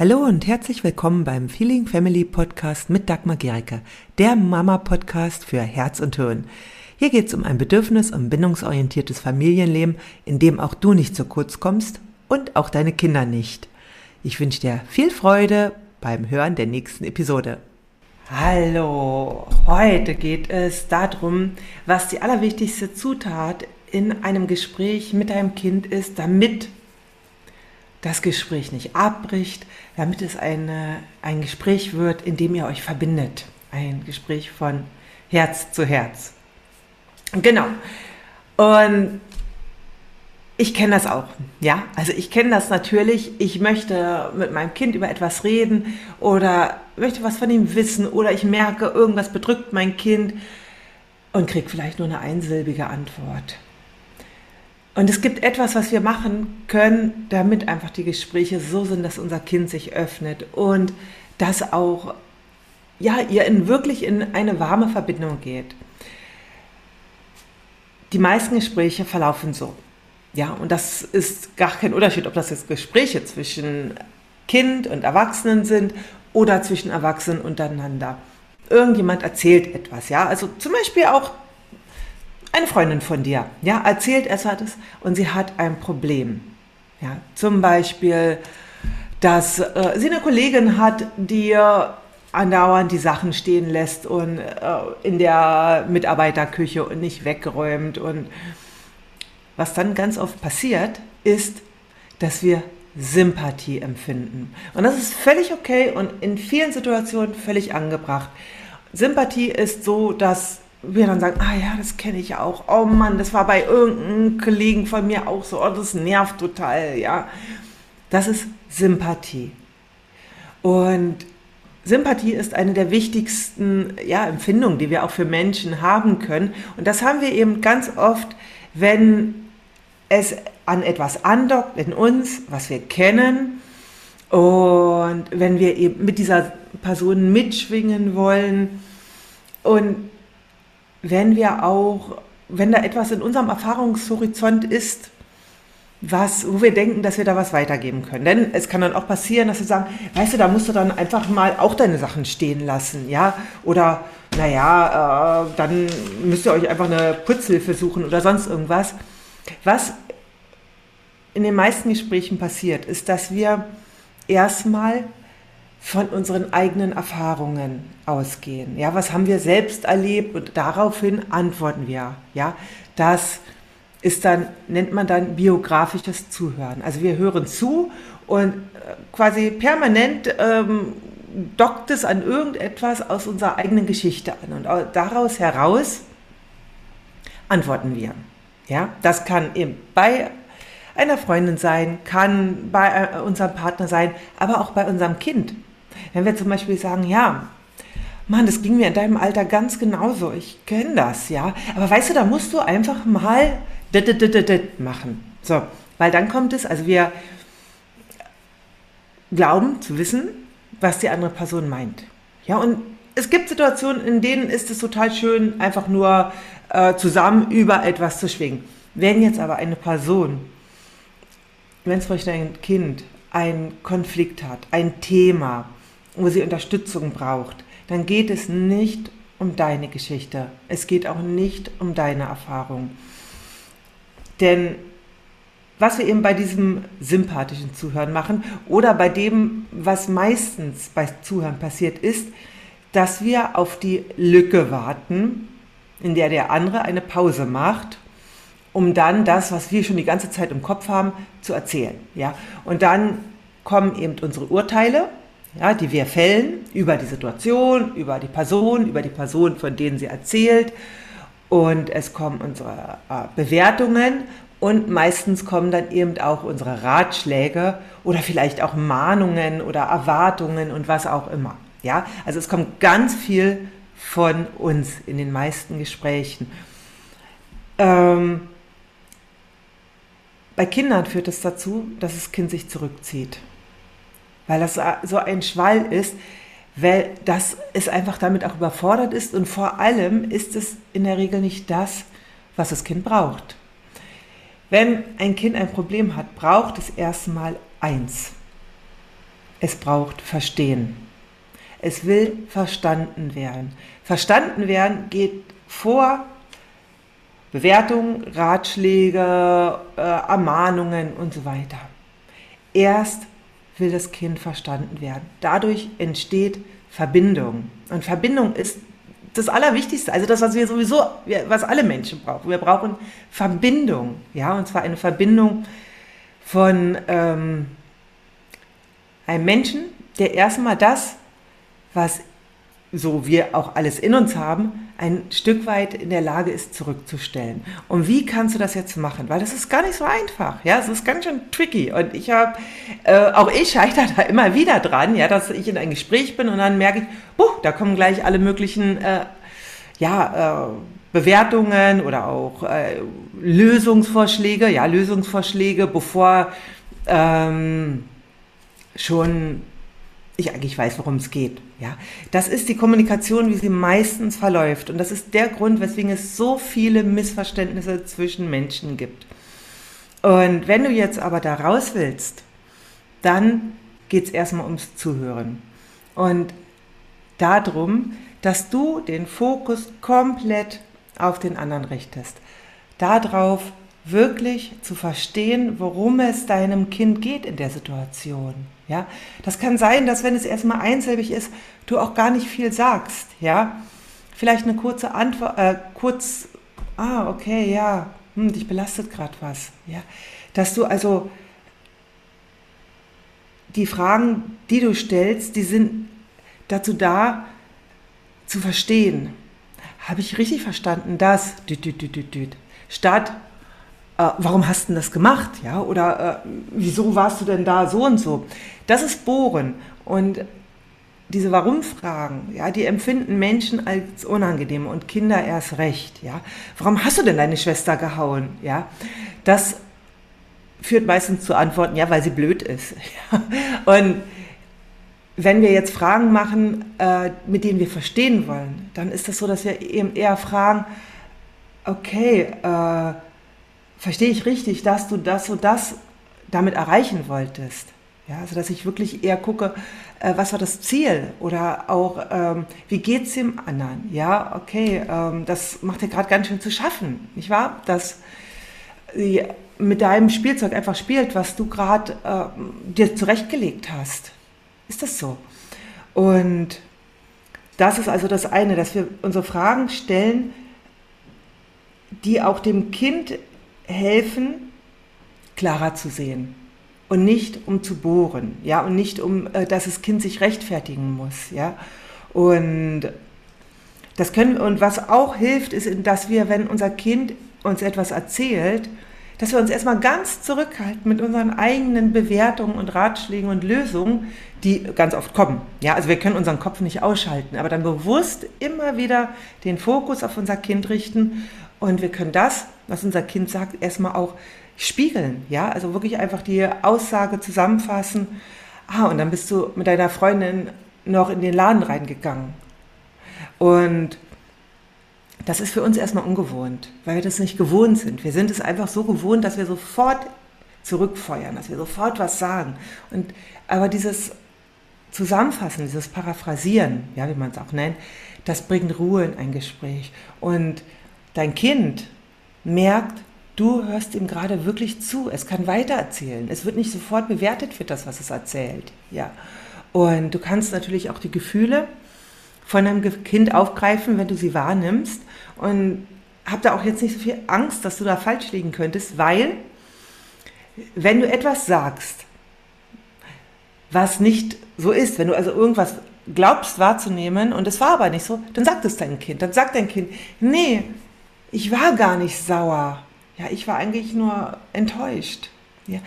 [0.00, 3.80] Hallo und herzlich willkommen beim Feeling Family Podcast mit Dagmar Gericke,
[4.18, 6.44] der Mama-Podcast für Herz und Hirn.
[6.98, 11.24] Hier geht es um ein bedürfnis- und bindungsorientiertes Familienleben, in dem auch du nicht zu
[11.24, 11.98] kurz kommst
[12.28, 13.66] und auch deine Kinder nicht.
[14.22, 17.58] Ich wünsche dir viel Freude beim Hören der nächsten Episode.
[18.30, 21.54] Hallo, heute geht es darum,
[21.86, 26.68] was die allerwichtigste Zutat in einem Gespräch mit deinem Kind ist, damit
[28.00, 33.46] das Gespräch nicht abbricht, damit es eine, ein Gespräch wird, in dem ihr euch verbindet.
[33.72, 34.84] Ein Gespräch von
[35.28, 36.32] Herz zu Herz.
[37.32, 37.66] Genau.
[38.56, 39.20] Und
[40.56, 41.24] ich kenne das auch,
[41.60, 41.84] ja.
[41.94, 43.32] Also ich kenne das natürlich.
[43.38, 48.32] Ich möchte mit meinem Kind über etwas reden oder möchte was von ihm wissen oder
[48.32, 50.34] ich merke, irgendwas bedrückt mein Kind
[51.32, 53.56] und kriege vielleicht nur eine einsilbige Antwort.
[54.98, 59.16] Und es gibt etwas, was wir machen können, damit einfach die Gespräche so sind, dass
[59.16, 60.92] unser Kind sich öffnet und
[61.38, 62.14] dass auch,
[62.98, 65.76] ja, ihr in wirklich in eine warme Verbindung geht.
[68.12, 69.72] Die meisten Gespräche verlaufen so.
[70.32, 73.94] Ja, und das ist gar kein Unterschied, ob das jetzt Gespräche zwischen
[74.48, 75.94] Kind und Erwachsenen sind
[76.32, 78.18] oder zwischen Erwachsenen untereinander.
[78.68, 80.26] Irgendjemand erzählt etwas, ja.
[80.26, 81.30] Also zum Beispiel auch
[82.52, 86.40] eine Freundin von dir, ja, erzählt etwas und sie hat ein Problem.
[87.00, 88.38] Ja, zum Beispiel,
[89.20, 91.56] dass äh, sie eine Kollegin hat, die
[92.32, 94.48] andauernd die Sachen stehen lässt und äh,
[95.02, 97.98] in der Mitarbeiterküche und nicht wegräumt.
[97.98, 98.28] Und
[99.56, 101.62] was dann ganz oft passiert, ist,
[102.18, 102.62] dass wir
[102.96, 104.54] Sympathie empfinden.
[104.74, 108.28] Und das ist völlig okay und in vielen Situationen völlig angebracht.
[108.92, 112.64] Sympathie ist so, dass wir dann sagen, ah ja, das kenne ich auch.
[112.68, 115.62] Oh Mann, das war bei irgendeinem Kollegen von mir auch so.
[115.62, 117.28] Oh, das nervt total, ja.
[118.10, 119.50] Das ist Sympathie.
[120.62, 121.16] Und
[121.84, 126.54] Sympathie ist eine der wichtigsten ja, Empfindungen, die wir auch für Menschen haben können.
[126.76, 128.28] Und das haben wir eben ganz oft,
[128.74, 129.46] wenn
[130.08, 130.36] es
[130.66, 133.60] an etwas andockt in uns, was wir kennen.
[134.30, 136.52] Und wenn wir eben mit dieser
[136.82, 138.82] Person mitschwingen wollen.
[139.62, 140.10] Und
[141.02, 145.10] wenn wir auch, wenn da etwas in unserem Erfahrungshorizont ist,
[146.00, 148.24] was, wo wir denken, dass wir da was weitergeben können.
[148.24, 150.96] Denn es kann dann auch passieren, dass wir sagen, weißt du, da musst du dann
[150.96, 153.34] einfach mal auch deine Sachen stehen lassen, ja?
[153.64, 154.04] Oder,
[154.36, 155.86] naja, äh, dann
[156.24, 158.94] müsst ihr euch einfach eine Putzhilfe suchen oder sonst irgendwas.
[159.64, 159.92] Was
[161.34, 163.64] in den meisten Gesprächen passiert, ist, dass wir
[164.28, 165.04] erstmal
[165.80, 168.78] von unseren eigenen Erfahrungen ausgehen.
[168.78, 172.16] Ja, was haben wir selbst erlebt und daraufhin antworten wir.
[172.34, 172.56] Ja,
[172.96, 173.40] das
[174.02, 176.82] ist dann, nennt man dann biografisches Zuhören.
[176.84, 177.90] Also wir hören zu
[178.26, 180.94] und äh, quasi permanent ähm,
[181.56, 186.02] dockt es an irgendetwas aus unserer eigenen Geschichte an und daraus heraus
[187.48, 188.14] antworten wir.
[188.66, 190.30] Ja, das kann eben bei
[190.94, 195.54] einer Freundin sein, kann bei äh, unserem Partner sein, aber auch bei unserem Kind.
[196.12, 197.48] Wenn wir zum Beispiel sagen, ja,
[198.26, 200.32] Mann, das ging mir in deinem Alter ganz genauso.
[200.32, 201.54] Ich kenne das, ja.
[201.74, 203.58] Aber weißt du, da musst du einfach mal
[204.78, 205.24] machen.
[205.42, 205.62] So,
[205.96, 207.10] weil dann kommt es, also wir
[209.32, 210.28] glauben zu wissen,
[210.80, 212.04] was die andere Person meint.
[212.46, 212.78] Ja, und
[213.14, 216.32] es gibt Situationen, in denen ist es total schön, einfach nur
[216.68, 218.64] äh, zusammen über etwas zu schwingen.
[218.94, 220.40] Wenn jetzt aber eine Person,
[221.84, 225.66] wenn es vielleicht ein Kind, einen Konflikt hat, ein Thema,
[226.18, 230.46] wo sie Unterstützung braucht, dann geht es nicht um deine Geschichte.
[230.68, 232.90] Es geht auch nicht um deine Erfahrung.
[234.40, 234.76] Denn
[235.78, 241.58] was wir eben bei diesem sympathischen Zuhören machen oder bei dem, was meistens bei Zuhören
[241.58, 242.28] passiert, ist,
[242.92, 245.48] dass wir auf die Lücke warten,
[246.00, 247.98] in der der andere eine Pause macht,
[248.72, 251.12] um dann das, was wir schon die ganze Zeit im Kopf haben,
[251.42, 251.94] zu erzählen.
[252.14, 252.34] Ja?
[252.64, 253.18] Und dann
[253.64, 255.08] kommen eben unsere Urteile
[255.58, 259.98] ja, die wir fällen über die Situation, über die Person, über die Person, von denen
[259.98, 260.72] sie erzählt.
[261.48, 264.24] Und es kommen unsere äh, Bewertungen
[264.60, 270.88] und meistens kommen dann eben auch unsere Ratschläge oder vielleicht auch Mahnungen oder Erwartungen und
[270.88, 271.56] was auch immer.
[271.82, 276.50] Ja, also es kommt ganz viel von uns in den meisten Gesprächen.
[277.78, 278.42] Ähm,
[280.54, 283.38] bei Kindern führt es dazu, dass das Kind sich zurückzieht
[284.48, 286.16] weil das so ein Schwall ist,
[286.74, 291.16] weil das es einfach damit auch überfordert ist und vor allem ist es in der
[291.18, 292.04] Regel nicht das,
[292.56, 293.56] was das Kind braucht.
[294.70, 298.32] Wenn ein Kind ein Problem hat, braucht es erstmal eins.
[299.60, 300.96] es braucht Verstehen.
[301.80, 303.72] Es will verstanden werden.
[304.04, 306.24] Verstanden werden geht vor
[307.52, 311.78] Bewertungen, Ratschläge, äh, Ermahnungen und so weiter.
[312.74, 313.22] Erst
[313.78, 315.22] will das Kind verstanden werden.
[315.40, 316.58] Dadurch entsteht
[316.90, 317.70] Verbindung.
[317.90, 318.78] Und Verbindung ist
[319.34, 321.02] das Allerwichtigste, also das, was wir sowieso,
[321.46, 322.50] was alle Menschen brauchen.
[322.50, 322.96] Wir brauchen
[323.30, 325.64] Verbindung, ja, und zwar eine Verbindung
[326.44, 327.66] von ähm,
[329.26, 329.84] einem Menschen,
[330.18, 331.16] der erstmal das,
[331.94, 332.20] was
[332.92, 337.64] so wir auch alles in uns haben, ein Stück weit in der Lage ist, zurückzustellen.
[337.86, 339.28] Und wie kannst du das jetzt machen?
[339.28, 340.56] Weil das ist gar nicht so einfach.
[340.64, 341.92] Ja, es ist ganz schön tricky.
[341.92, 342.58] Und ich habe,
[343.04, 346.48] äh, auch ich scheitere da immer wieder dran, ja, dass ich in ein Gespräch bin
[346.48, 347.04] und dann merke ich,
[347.36, 349.26] buh, da kommen gleich alle möglichen, äh,
[350.00, 350.72] ja, äh,
[351.12, 352.96] Bewertungen oder auch äh,
[353.40, 356.52] Lösungsvorschläge, ja, Lösungsvorschläge, bevor
[357.06, 358.04] ähm,
[358.96, 359.62] schon
[360.38, 361.60] ich eigentlich weiß, worum es geht.
[361.80, 361.98] Ja,
[362.30, 364.88] das ist die Kommunikation, wie sie meistens verläuft.
[364.88, 369.26] Und das ist der Grund, weswegen es so viele Missverständnisse zwischen Menschen gibt.
[370.22, 372.44] Und wenn du jetzt aber da raus willst,
[373.22, 373.72] dann
[374.08, 375.60] geht es erstmal ums Zuhören.
[376.14, 376.54] Und
[377.38, 380.80] darum, dass du den Fokus komplett
[381.18, 382.36] auf den anderen richtest.
[382.98, 383.72] Darauf
[384.10, 388.54] wirklich zu verstehen, worum es deinem Kind geht in der Situation.
[388.88, 389.06] Ja,
[389.42, 391.50] das kann sein, dass wenn es erstmal einsilbig ist,
[391.86, 393.26] du auch gar nicht viel sagst.
[393.40, 393.82] Ja,
[394.34, 396.48] vielleicht eine kurze Antwort, äh, kurz,
[396.96, 399.72] ah, okay, ja, hm, dich belastet gerade was.
[399.86, 400.02] Ja,
[400.54, 401.30] dass du also
[403.76, 406.08] die Fragen, die du stellst, die sind
[406.68, 407.46] dazu da,
[408.46, 409.34] zu verstehen.
[410.00, 411.54] Habe ich richtig verstanden, dass,
[412.88, 413.32] statt
[414.18, 415.50] äh, warum hast du das gemacht?
[415.64, 418.46] Ja, oder äh, wieso warst du denn da so und so?
[418.86, 419.74] Das ist Bohren.
[420.04, 420.44] Und
[421.28, 426.22] diese Warum-Fragen, ja, die empfinden Menschen als unangenehm und Kinder erst recht.
[426.22, 426.40] Ja,
[426.78, 428.48] warum hast du denn deine Schwester gehauen?
[428.62, 428.88] Ja,
[429.44, 429.76] das
[430.80, 432.94] führt meistens zu Antworten, ja, weil sie blöd ist.
[433.84, 434.22] und
[435.36, 439.46] wenn wir jetzt Fragen machen, äh, mit denen wir verstehen wollen, dann ist das so,
[439.46, 440.84] dass wir eben eher fragen,
[441.84, 443.12] okay, äh,
[443.98, 445.96] verstehe ich richtig, dass du das und das
[446.50, 447.88] damit erreichen wolltest?
[448.28, 449.74] Ja, also dass ich wirklich eher gucke,
[450.20, 454.08] äh, was war das Ziel oder auch, ähm, wie geht es dem anderen?
[454.12, 457.80] Ja, okay, ähm, das macht dir gerade ganz schön zu schaffen, nicht wahr?
[457.86, 458.18] Dass
[459.14, 459.44] sie
[459.78, 464.32] mit deinem Spielzeug einfach spielt, was du gerade äh, dir zurechtgelegt hast.
[464.88, 465.38] Ist das so?
[466.12, 466.80] Und
[467.76, 470.52] das ist also das eine, dass wir unsere Fragen stellen,
[472.24, 473.38] die auch dem Kind
[473.88, 474.72] helfen,
[475.56, 476.54] klarer zu sehen
[477.08, 481.16] und nicht um zu bohren, ja, und nicht um, äh, dass das Kind sich rechtfertigen
[481.16, 481.74] muss, ja.
[482.32, 483.08] Und
[484.16, 487.32] das können und was auch hilft, ist, dass wir, wenn unser Kind
[487.62, 488.88] uns etwas erzählt,
[489.38, 494.32] dass wir uns erstmal ganz zurückhalten mit unseren eigenen Bewertungen und Ratschlägen und Lösungen,
[494.64, 495.60] die ganz oft kommen.
[495.80, 499.28] Ja, also wir können unseren Kopf nicht ausschalten, aber dann bewusst immer wieder
[499.64, 501.48] den Fokus auf unser Kind richten
[501.78, 504.34] und wir können das, was unser Kind sagt, erstmal auch
[504.76, 505.44] spiegeln.
[505.48, 508.26] Ja, also wirklich einfach die Aussage zusammenfassen.
[508.86, 510.70] Ah, und dann bist du mit deiner Freundin
[511.04, 512.54] noch in den Laden reingegangen.
[513.58, 514.18] Und
[515.44, 518.24] das ist für uns erstmal ungewohnt, weil wir das nicht gewohnt sind.
[518.24, 520.26] Wir sind es einfach so gewohnt, dass wir sofort
[520.82, 522.74] zurückfeuern, dass wir sofort was sagen.
[523.10, 523.32] Und,
[523.66, 524.32] aber dieses
[525.10, 527.96] Zusammenfassen, dieses Paraphrasieren, ja, wie man es auch nennt,
[528.44, 530.12] das bringt Ruhe in ein Gespräch.
[530.40, 530.82] Und
[531.34, 532.08] dein Kind
[532.64, 533.22] merkt,
[533.56, 535.30] du hörst ihm gerade wirklich zu.
[535.30, 536.48] Es kann weitererzählen.
[536.50, 538.92] Es wird nicht sofort bewertet für das, was es erzählt.
[539.10, 539.30] Ja.
[539.92, 541.88] Und du kannst natürlich auch die Gefühle
[542.64, 545.22] von deinem Kind aufgreifen, wenn du sie wahrnimmst.
[545.56, 546.06] Und
[546.46, 549.56] hab da auch jetzt nicht so viel Angst, dass du da falsch liegen könntest, weil
[550.94, 552.24] wenn du etwas sagst,
[553.90, 555.94] was nicht so ist, wenn du also irgendwas
[556.34, 559.42] glaubst wahrzunehmen und es war aber nicht so, dann sagt es dein Kind.
[559.42, 560.10] Dann sagt dein Kind,
[560.40, 560.84] nee,
[561.50, 563.02] ich war gar nicht sauer.
[563.36, 565.50] Ja, ich war eigentlich nur enttäuscht.
[565.86, 566.00] Ja,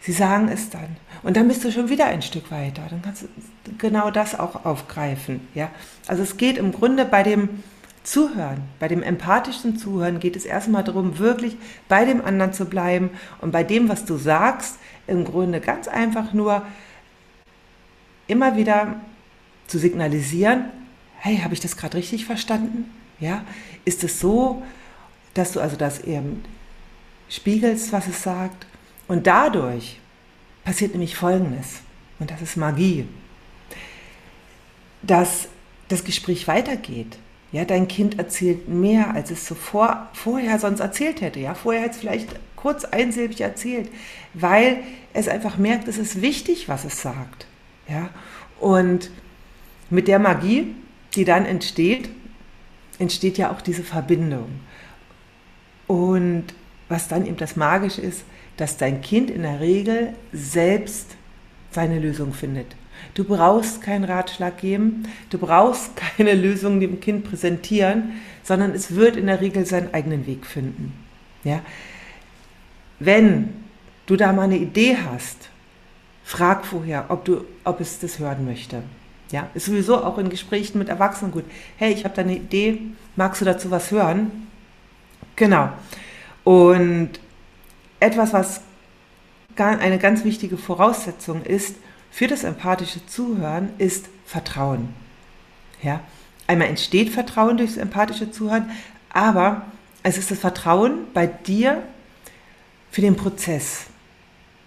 [0.00, 0.96] sie sagen es dann.
[1.22, 2.82] Und dann bist du schon wieder ein Stück weiter.
[2.88, 3.28] Dann kannst du
[3.78, 5.46] genau das auch aufgreifen.
[5.54, 5.70] Ja,
[6.06, 7.48] also es geht im Grunde bei dem
[8.02, 11.56] Zuhören, bei dem empathischen Zuhören geht es erstmal darum, wirklich
[11.88, 13.10] bei dem anderen zu bleiben
[13.40, 16.62] und bei dem, was du sagst, im Grunde ganz einfach nur
[18.26, 18.96] immer wieder
[19.68, 20.64] zu signalisieren,
[21.18, 22.90] hey, habe ich das gerade richtig verstanden?
[23.20, 23.44] Ja,
[23.84, 24.62] ist es so,
[25.34, 26.44] dass du also das eben
[27.28, 28.66] spiegelst, was es sagt?
[29.08, 29.98] Und dadurch
[30.64, 31.80] passiert nämlich Folgendes.
[32.18, 33.06] und das ist Magie,
[35.02, 35.48] dass
[35.88, 37.18] das Gespräch weitergeht.
[37.50, 41.40] Ja, dein Kind erzählt mehr, als es zuvor, vorher sonst erzählt hätte.
[41.40, 43.90] Ja, vorher hat es vielleicht kurz einsilbig erzählt,
[44.32, 44.78] weil
[45.12, 47.46] es einfach merkt, es ist wichtig, was es sagt.
[47.88, 48.08] Ja,
[48.58, 49.10] und
[49.90, 50.74] mit der Magie,
[51.14, 52.08] die dann entsteht,
[53.02, 54.48] entsteht ja auch diese Verbindung.
[55.86, 56.44] Und
[56.88, 58.24] was dann eben das Magische ist,
[58.56, 61.16] dass dein Kind in der Regel selbst
[61.70, 62.76] seine Lösung findet.
[63.14, 69.16] Du brauchst keinen Ratschlag geben, du brauchst keine Lösung dem Kind präsentieren, sondern es wird
[69.16, 70.92] in der Regel seinen eigenen Weg finden.
[71.44, 71.60] Ja?
[72.98, 73.50] Wenn
[74.06, 75.48] du da mal eine Idee hast,
[76.24, 78.82] frag vorher, ob, du, ob es das hören möchte.
[79.32, 81.44] Ja, ist sowieso auch in Gesprächen mit Erwachsenen gut.
[81.78, 82.82] Hey, ich habe da eine Idee,
[83.16, 84.46] magst du dazu was hören?
[85.36, 85.70] Genau.
[86.44, 87.10] Und
[87.98, 88.60] etwas, was
[89.56, 91.76] eine ganz wichtige Voraussetzung ist
[92.10, 94.90] für das empathische Zuhören, ist Vertrauen.
[95.82, 96.00] Ja?
[96.46, 98.70] Einmal entsteht Vertrauen durchs empathische Zuhören,
[99.08, 99.62] aber
[100.02, 101.82] es ist das Vertrauen bei dir
[102.90, 103.86] für den Prozess.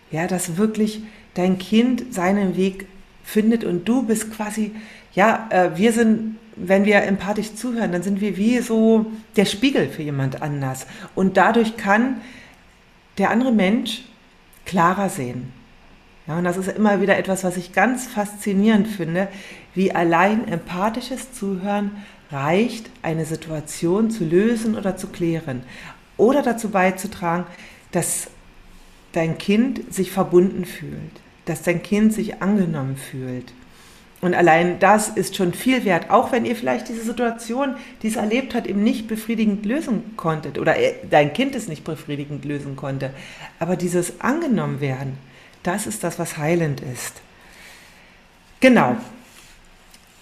[0.10, 1.04] Ja, dass wirklich
[1.36, 2.88] dein Kind seinen Weg
[3.26, 4.72] findet und du bist quasi,
[5.14, 9.90] ja, äh, wir sind, wenn wir empathisch zuhören, dann sind wir wie so der Spiegel
[9.90, 10.86] für jemand anders.
[11.16, 12.22] Und dadurch kann
[13.18, 14.04] der andere Mensch
[14.66, 15.52] klarer sehen.
[16.28, 19.28] Ja, und das ist immer wieder etwas, was ich ganz faszinierend finde,
[19.74, 21.92] wie allein empathisches Zuhören
[22.32, 25.62] reicht, eine Situation zu lösen oder zu klären
[26.18, 27.46] oder dazu beizutragen,
[27.92, 28.28] dass
[29.12, 33.54] dein Kind sich verbunden fühlt, dass dein Kind sich angenommen fühlt.
[34.22, 38.16] Und allein das ist schon viel wert, auch wenn ihr vielleicht diese Situation, die es
[38.16, 40.76] erlebt hat, eben nicht befriedigend lösen konntet oder
[41.10, 43.12] dein Kind es nicht befriedigend lösen konnte.
[43.60, 45.18] Aber dieses angenommen werden,
[45.64, 47.22] das ist das, was heilend ist.
[48.62, 48.96] Genau.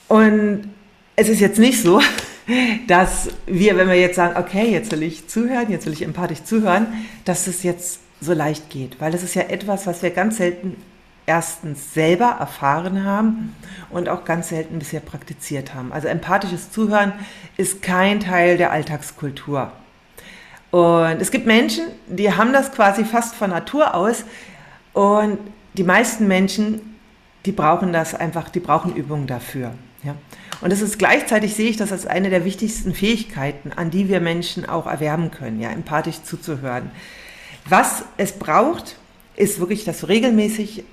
[0.10, 0.70] Und
[1.16, 2.02] es ist jetzt nicht so,
[2.88, 6.44] dass wir, wenn wir jetzt sagen, okay, jetzt will ich zuhören, jetzt will ich empathisch
[6.44, 6.88] zuhören,
[7.26, 10.76] dass es jetzt so leicht geht, weil es ist ja etwas, was wir ganz selten
[11.26, 13.56] erstens selber erfahren haben
[13.90, 15.94] und auch ganz selten bisher praktiziert haben.
[15.94, 17.14] Also empathisches Zuhören
[17.58, 19.72] ist kein Teil der Alltagskultur.
[20.72, 24.26] Und es gibt Menschen, die haben das quasi fast von Natur aus
[24.94, 25.38] und
[25.76, 26.98] die meisten Menschen,
[27.46, 29.74] die brauchen das einfach, die brauchen Übungen dafür.
[30.04, 30.16] Ja.
[30.62, 34.20] Und das ist gleichzeitig sehe ich das als eine der wichtigsten Fähigkeiten, an die wir
[34.20, 36.92] Menschen auch erwerben können, ja, empathisch zuzuhören.
[37.68, 38.98] Was es braucht,
[39.36, 40.84] ist wirklich, dass du regelmäßig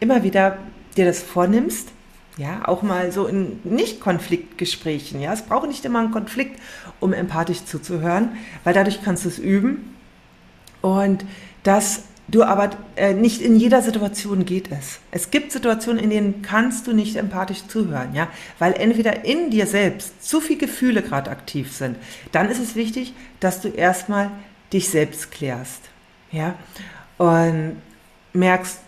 [0.00, 0.58] immer wieder
[0.96, 1.88] dir das vornimmst,
[2.36, 6.60] ja, auch mal so in Nicht-Konfliktgesprächen, ja, es braucht nicht immer einen Konflikt,
[7.00, 9.94] um empathisch zuzuhören, weil dadurch kannst du es üben
[10.82, 11.24] und
[11.62, 14.98] dass du aber äh, nicht in jeder Situation geht es.
[15.10, 19.66] Es gibt Situationen, in denen kannst du nicht empathisch zuhören, ja, weil entweder in dir
[19.66, 21.96] selbst zu viele Gefühle gerade aktiv sind.
[22.32, 24.30] Dann ist es wichtig, dass du erstmal
[24.72, 25.82] dich selbst klärst,
[26.32, 26.54] ja,
[27.16, 27.76] und
[28.32, 28.80] merkst,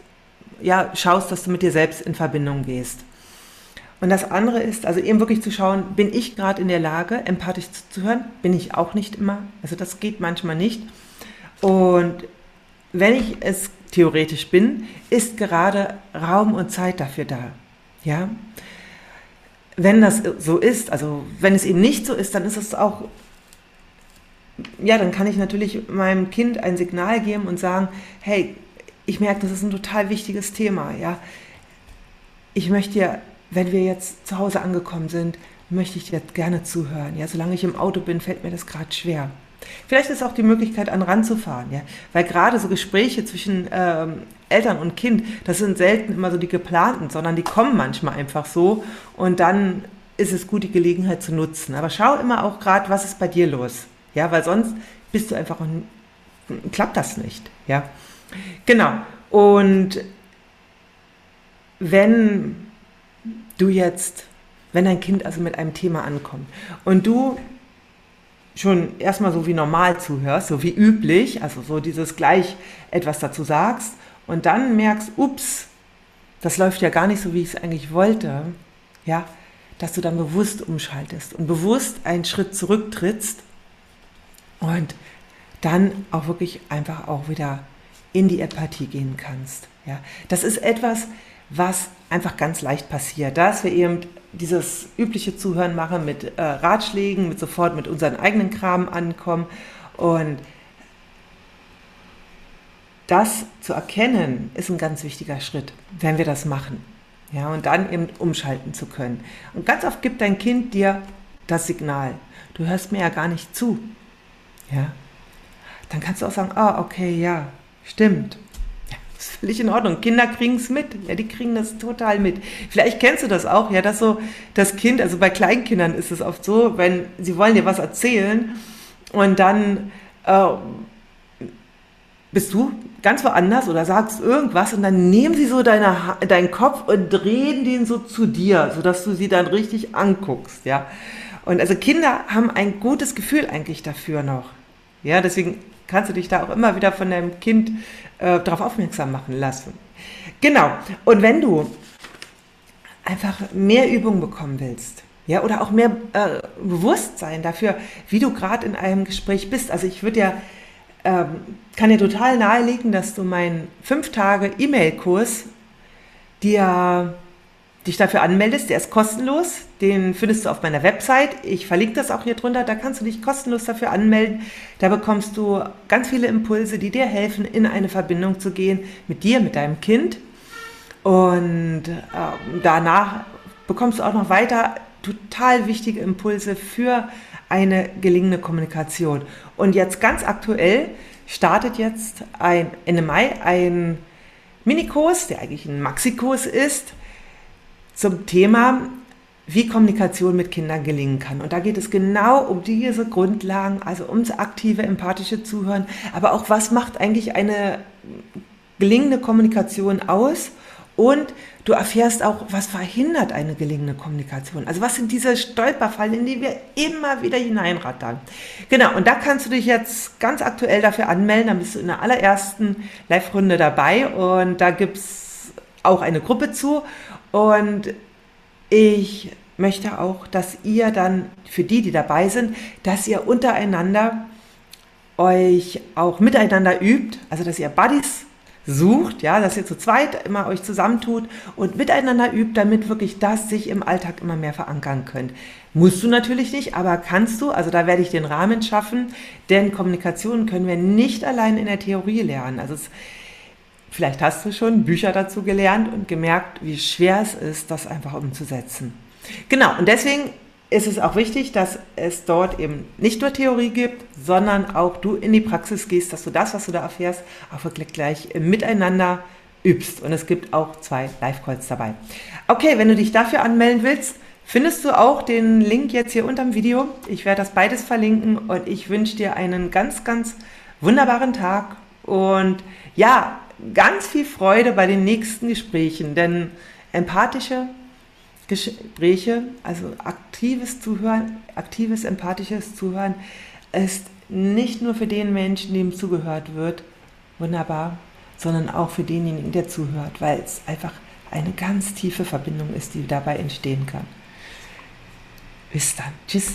[0.61, 3.00] ja, schaust, dass du mit dir selbst in Verbindung gehst.
[4.00, 7.17] Und das andere ist, also eben wirklich zu schauen, bin ich gerade in der Lage,
[7.25, 8.25] empathisch zu hören?
[8.43, 9.43] Bin ich auch nicht immer.
[9.62, 10.83] Also das geht manchmal nicht.
[11.61, 12.25] Und
[12.93, 17.50] wenn ich es theoretisch bin, ist gerade Raum und Zeit dafür da.
[18.05, 18.29] Ja?
[19.77, 23.05] Wenn das so ist, also wenn es eben nicht so ist, dann ist es auch,
[24.83, 27.88] ja, dann kann ich natürlich meinem Kind ein Signal geben und sagen,
[28.21, 28.57] hey,
[29.09, 31.19] ich merke, das ist ein total wichtiges Thema, ja.
[32.53, 35.38] Ich möchte dir, wenn wir jetzt zu Hause angekommen sind,
[35.71, 37.17] möchte ich dir gerne zuhören.
[37.17, 39.31] Ja, solange ich im Auto bin, fällt mir das gerade schwer.
[39.87, 41.81] Vielleicht ist auch die Möglichkeit, an ranzufahren, ja,
[42.12, 46.47] weil gerade so Gespräche zwischen ähm, Eltern und Kind, das sind selten immer so die
[46.47, 48.85] geplanten, sondern die kommen manchmal einfach so
[49.17, 49.85] und dann
[50.17, 51.75] ist es gut, die Gelegenheit zu nutzen.
[51.75, 54.75] Aber schau immer auch gerade, was ist bei dir los, ja, weil sonst
[55.12, 55.57] bist du einfach,
[56.73, 57.88] klappt das nicht, ja.
[58.67, 58.93] Genau.
[59.31, 60.01] Und
[61.81, 62.69] wenn
[63.59, 64.25] du jetzt,
[64.73, 66.47] wenn dein Kind also mit einem Thema ankommt
[66.85, 67.39] und du
[68.55, 72.57] schon erstmal so wie normal zuhörst, so wie üblich, also so dieses gleich
[72.91, 73.93] etwas dazu sagst
[74.27, 75.69] und dann merkst, ups,
[76.41, 78.43] das läuft ja gar nicht so, wie ich es eigentlich wollte,
[79.05, 79.25] ja,
[79.79, 83.41] dass du dann bewusst umschaltest und bewusst einen Schritt zurücktrittst
[84.61, 84.95] und
[85.61, 87.61] dann auch wirklich einfach auch wieder
[88.12, 89.69] in die Empathie gehen kannst.
[89.87, 91.07] Ja, das ist etwas,
[91.50, 94.00] was einfach ganz leicht passiert, dass wir eben
[94.33, 99.47] dieses übliche Zuhören machen mit äh, Ratschlägen, mit sofort mit unseren eigenen Kram ankommen
[99.97, 100.38] und
[103.07, 106.85] das zu erkennen, ist ein ganz wichtiger Schritt, wenn wir das machen.
[107.33, 109.25] Ja, und dann eben umschalten zu können.
[109.55, 111.03] Und ganz oft gibt dein Kind dir
[111.47, 112.15] das Signal.
[112.55, 113.79] Du hörst mir ja gar nicht zu.
[114.71, 114.93] Ja.
[115.88, 117.49] Dann kannst du auch sagen, ah, okay, ja,
[117.88, 118.37] stimmt.
[118.90, 120.00] Ja, ist völlig in Ordnung.
[120.00, 120.87] Kinder kriegen es mit.
[121.07, 122.42] Ja, die kriegen das total mit.
[122.71, 124.21] Vielleicht kennst du das auch, ja, dass so
[124.54, 128.57] das Kind, also bei Kleinkindern ist es oft so, wenn sie wollen dir was erzählen
[129.12, 129.90] und dann
[130.25, 130.49] äh,
[132.30, 136.87] bist du ganz woanders oder sagst irgendwas und dann nehmen sie so deine, deinen Kopf
[136.87, 140.87] und drehen den so zu dir, sodass du sie dann richtig anguckst, ja.
[141.45, 144.50] Und also Kinder haben ein gutes Gefühl eigentlich dafür noch.
[145.02, 147.71] Ja, deswegen kannst du dich da auch immer wieder von deinem Kind
[148.18, 149.73] äh, darauf aufmerksam machen lassen.
[150.40, 150.71] Genau.
[151.04, 151.68] Und wenn du
[153.04, 157.75] einfach mehr Übung bekommen willst, ja, oder auch mehr äh, Bewusstsein dafür,
[158.09, 159.71] wie du gerade in einem Gespräch bist.
[159.71, 160.35] Also ich würde ja
[161.04, 161.40] ähm,
[161.76, 165.45] kann dir total nahelegen, dass du meinen 5 Tage E-Mail-Kurs
[166.42, 167.14] dir
[167.88, 168.71] dich dafür anmeldest.
[168.71, 169.62] Der ist kostenlos.
[169.80, 171.30] Den findest du auf meiner Website.
[171.42, 172.62] Ich verlinke das auch hier drunter.
[172.62, 174.42] Da kannst du dich kostenlos dafür anmelden.
[174.78, 179.25] Da bekommst du ganz viele Impulse, die dir helfen, in eine Verbindung zu gehen mit
[179.25, 180.18] dir, mit deinem Kind.
[181.02, 183.25] Und äh, danach
[183.66, 187.09] bekommst du auch noch weiter total wichtige Impulse für
[187.49, 189.23] eine gelingende Kommunikation.
[189.57, 190.90] Und jetzt ganz aktuell
[191.26, 193.99] startet jetzt ein, Ende Mai ein
[194.64, 196.92] Minikurs, der eigentlich ein Maxikurs ist,
[197.99, 198.83] zum Thema,
[199.49, 201.40] wie Kommunikation mit Kindern gelingen kann.
[201.40, 206.49] Und da geht es genau um diese Grundlagen, also ums aktive, empathische Zuhören, aber auch
[206.49, 207.81] was macht eigentlich eine
[208.78, 210.52] gelingende Kommunikation aus
[210.95, 214.69] und du erfährst auch, was verhindert eine gelingende Kommunikation.
[214.69, 218.21] Also was sind diese Stolperfallen, in die wir immer wieder hineinrattern.
[218.69, 221.49] Genau, und da kannst du dich jetzt ganz aktuell dafür anmelden.
[221.49, 225.52] Dann bist du in der allerersten Live-Runde dabei und da gibt es
[225.83, 226.83] auch eine Gruppe zu.
[227.31, 227.95] Und
[228.71, 234.27] ich möchte auch, dass ihr dann, für die, die dabei sind, dass ihr untereinander
[235.17, 238.25] euch auch miteinander übt, also dass ihr Buddies
[238.67, 241.25] sucht, ja, dass ihr zu zweit immer euch zusammentut
[241.57, 245.33] und miteinander übt, damit wirklich das sich im Alltag immer mehr verankern könnt.
[245.75, 249.14] Musst du natürlich nicht, aber kannst du, also da werde ich den Rahmen schaffen,
[249.49, 252.61] denn Kommunikation können wir nicht allein in der Theorie lernen.
[252.61, 252.91] Also es,
[253.90, 258.14] vielleicht hast du schon Bücher dazu gelernt und gemerkt, wie schwer es ist, das einfach
[258.14, 258.94] umzusetzen.
[259.48, 260.31] Genau, und deswegen
[260.70, 265.16] ist es auch wichtig, dass es dort eben nicht nur Theorie gibt, sondern auch du
[265.16, 267.22] in die Praxis gehst, dass du das, was du da erfährst,
[267.55, 269.24] auch wirklich gleich miteinander
[269.64, 270.03] übst.
[270.03, 271.94] Und es gibt auch zwei Live-Calls dabei.
[272.48, 276.44] Okay, wenn du dich dafür anmelden willst, findest du auch den Link jetzt hier unter
[276.44, 276.88] dem Video.
[277.09, 280.37] Ich werde das beides verlinken und ich wünsche dir einen ganz, ganz
[280.81, 282.62] wunderbaren Tag und
[282.94, 283.40] ja,
[283.75, 286.51] ganz viel Freude bei den nächsten Gesprächen, denn
[286.92, 287.66] empathische
[288.47, 293.14] Gespräche, also aktives Zuhören, aktives, empathisches Zuhören
[293.73, 296.83] ist nicht nur für den Menschen, dem zugehört wird,
[297.38, 297.99] wunderbar,
[298.37, 300.92] sondern auch für denjenigen, der zuhört, weil es einfach
[301.31, 304.07] eine ganz tiefe Verbindung ist, die dabei entstehen kann.
[305.73, 306.12] Bis dann.
[306.27, 306.55] Tschüss.